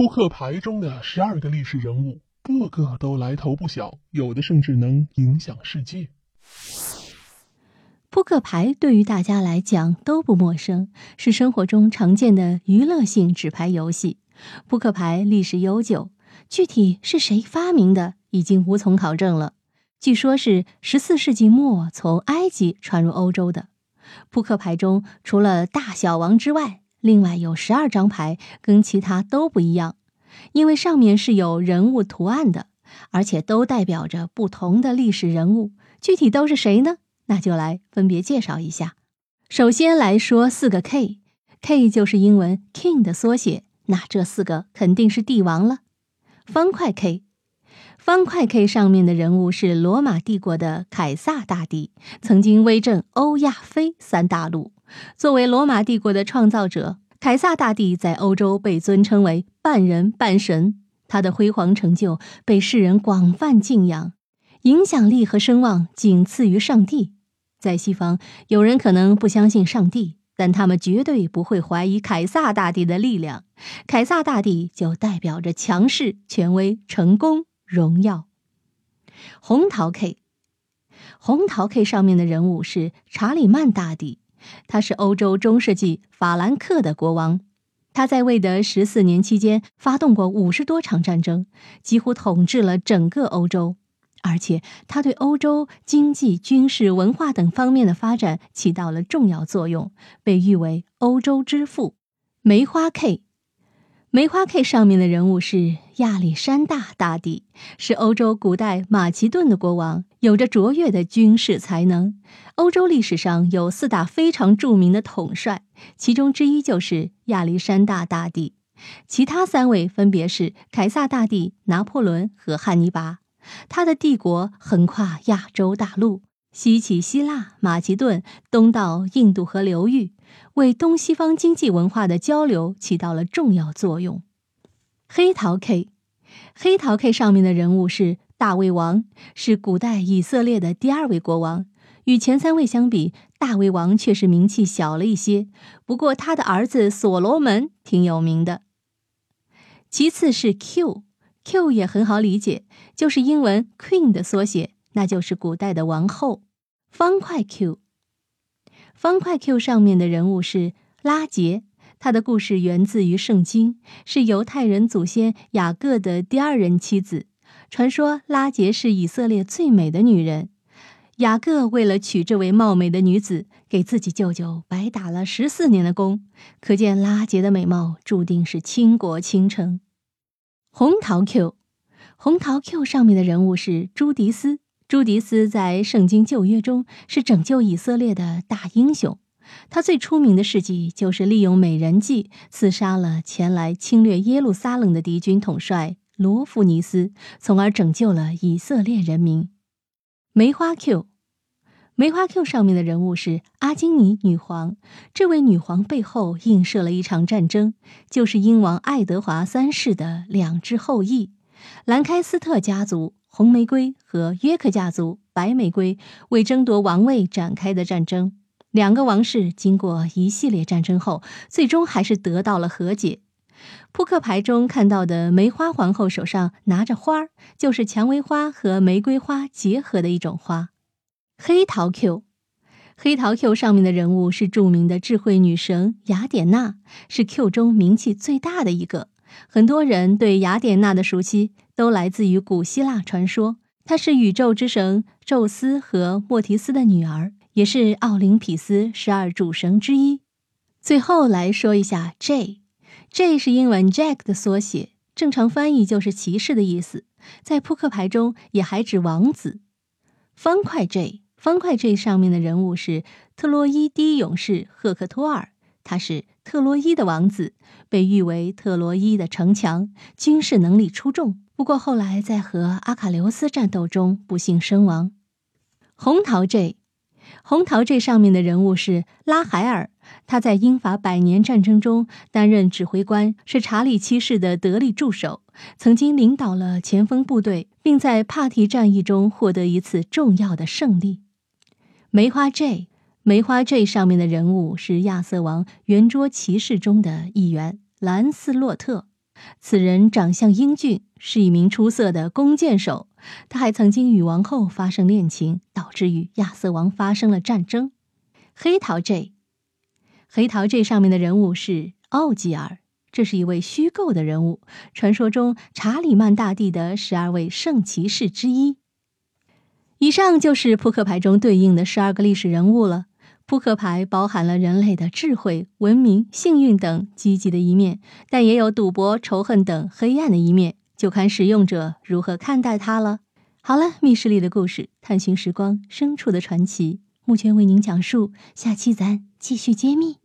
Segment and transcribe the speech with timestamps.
[0.00, 6.08] 扑克牌中的十二个历史人物，个个都来头不小，有的甚至能影响世界。
[8.08, 14.16] 扑克牌对于大家来讲都不陌生，是生活中常见的娱乐性纸牌游戏。
[14.66, 16.10] 扑克牌历史悠久，
[16.48, 19.52] 具体是谁发明的，已经无从考证了。
[20.00, 23.68] 据说，是十四世纪末从埃及传入欧洲的。
[24.30, 29.96] 扑克牌中除了大小王之外，另外有十二张牌，跟其他都不一样，
[30.52, 32.66] 因为上面是有人物图案的，
[33.10, 35.72] 而且都代表着不同的历史人物。
[36.00, 36.96] 具体都是谁呢？
[37.26, 38.94] 那就来分别介绍一下。
[39.48, 45.78] 首先来说四个 K，K 就是英文 King 的缩写，那这四个肯定是帝王了。
[46.46, 47.22] 方块 K。
[47.98, 51.90] 方块 K 上面的人物是罗马帝国的凯撒大帝，
[52.22, 54.72] 曾经威震欧亚非三大陆。
[55.16, 60.80] 作为罗马帝国的创造者，凯撒大帝在欧洲被尊称为半人半神。
[61.08, 64.12] 他的辉煌成就被世人广泛敬仰，
[64.62, 67.12] 影响力和声望仅次于上帝。
[67.58, 73.44] 在西方，有人可能不相信上帝，但他们绝对不会怀疑凯撒大帝的力量。
[73.86, 77.44] 凯撒大帝就代表着强势、权威、成功。
[77.66, 78.24] 荣耀，
[79.40, 80.16] 红桃 K，
[81.20, 84.19] 红桃 K 上面的人物是查理曼大帝，
[84.66, 87.40] 他是欧洲中世纪法兰克的国王。
[87.92, 91.46] 他在位的十四年期间，发动过五十多场战争，
[91.82, 93.76] 几乎统治了整个欧洲。
[94.22, 101.96] 而且，他对欧洲经济、军事、文化等方面的发展起到了重要作用，被誉为欧洲之父。
[102.42, 103.22] 梅花 K。
[104.12, 107.44] 梅花 K 上面的人物是亚历山大大帝，
[107.78, 112.20] 是欧洲古代马其顿的国王，有着卓越的军事才能。
[112.56, 115.62] 欧洲历史上有四大非常著名的统帅，
[115.96, 118.54] 其中之一就是亚历山大大帝，
[119.06, 123.18] 其他三位分别是凯撒大帝、拿破仑和汉尼拔。
[123.68, 126.22] 他的帝国横跨亚洲大陆。
[126.52, 130.12] 西起希腊、马其顿，东到印度河流域，
[130.54, 134.22] 为东西方经济文化的交流起到了重要作用。
[135.08, 135.88] 黑桃 K，
[136.54, 139.04] 黑桃 K 上面的人物是大卫王，
[139.34, 141.66] 是古代以色列的第二位国王。
[142.04, 145.46] 与前三位相比，大卫王确实名气小了一些。
[145.84, 148.62] 不过他的儿子所罗门挺有名的。
[149.88, 152.64] 其次是 Q，Q 也很好理解，
[152.96, 154.72] 就是英文 Queen 的缩写。
[154.94, 156.42] 那就是古代的王后，
[156.90, 157.78] 方块 Q。
[158.94, 161.62] 方块 Q 上面的人物是拉杰，
[161.98, 167.26] 他的故事源自于圣经，是犹太人祖先雅各的第二任妻子。
[167.70, 170.50] 传说拉杰是以色列最美的女人，
[171.16, 176.26] 雅各为了娶这位貌美的女子，给自己舅舅白打了十四年的工。
[176.60, 179.80] 可见拉杰的美貌注定是倾国倾城。
[180.70, 181.56] 红桃 Q，
[182.16, 184.58] 红桃 Q 上面的人物是朱迪斯。
[184.90, 189.20] 朱迪斯在圣经旧约中是拯救以色列的大英雄，
[189.68, 199.50] 他最出名的事迹就是利用美人计刺杀了前来侵略耶路撒冷的敌军统帅罗弗尼斯，从而拯救了以色列人民。
[200.32, 201.06] 梅花 Q，
[201.94, 204.74] 梅花 Q 上面的人物是阿金尼女皇，
[205.14, 207.74] 这位女皇背后映射了一场战争，
[208.10, 211.30] 就是英王爱德华三世的两支后裔——
[211.84, 213.14] 兰开斯特家族。
[213.32, 215.98] 红玫瑰和约克家族白玫瑰
[216.30, 218.32] 为争夺王位展开的战争，
[218.72, 223.20] 两个王室经过一系列战争后，最终还是得到了和解。
[223.92, 230.70] 扑克牌中看到的梅花皇后手上拿着花儿，就是蔷薇花和玫瑰花结合的一种花。
[231.38, 232.24] 黑桃 Q，
[232.96, 236.74] 黑桃 Q 上面的人物是著名的智慧女神雅典娜，
[237.08, 239.06] 是 Q 中名气最大的一个。
[239.48, 243.56] 很多人对雅典娜的熟悉都来自于古希腊传说。
[243.84, 250.20] 她是宇宙之神宙斯和莫提斯的女儿，也是奥林匹斯十二主神之一。
[250.80, 257.04] 最后来说一下 J，J 是英文 Jack 的缩写，正常翻译就是骑士的意思，
[257.42, 259.60] 在扑克牌中也还指王子。
[260.34, 263.02] 方块 J，方块 J 上面的人物是
[263.36, 265.50] 特洛伊第一勇士赫克托尔。
[265.82, 267.54] 他是特洛伊的王子，
[267.88, 271.38] 被誉为特洛伊的城墙，军事能力出众。
[271.54, 275.12] 不过后来在和阿卡琉斯战斗中不幸身亡。
[275.94, 276.74] 红桃 J，
[277.44, 279.90] 红桃 J 上面的人物是拉海尔，
[280.26, 285.42] 他在英法百年战争中担任指挥官，是查理七世的得力助手，
[285.78, 291.20] 曾经领导了前锋部队，并在帕提战役中获得一次重要的胜利。
[292.10, 292.88] 梅花 J。
[293.22, 299.08] 梅花 J 上面的人物是亚瑟王圆桌骑士中的一员兰斯洛特。
[299.60, 303.08] 此人长相英俊，是一名出色的弓箭手。
[303.50, 307.92] 他还曾经与王后发生恋情，导致与亚瑟王发生了战争。
[308.54, 309.34] 黑桃 J，
[310.26, 312.78] 黑桃 J 上面的人物是奥吉尔，
[313.12, 314.62] 这是一位虚构的人物，
[314.94, 318.78] 传说中查理曼大帝的十二位圣骑士之一。
[319.98, 323.04] 以上就是扑克牌中对应的十二个历史人物了。
[323.50, 327.98] 扑克牌包含了人类的智慧、文明、幸运等积极的一面，
[328.28, 333.18] 但也有赌博、仇恨等黑暗的一面，就看使用者如何看待它了。
[333.60, 340.19] 好了，密室里的故事，探寻时光深处的传奇，目前为您讲述，下期咱继续揭秘。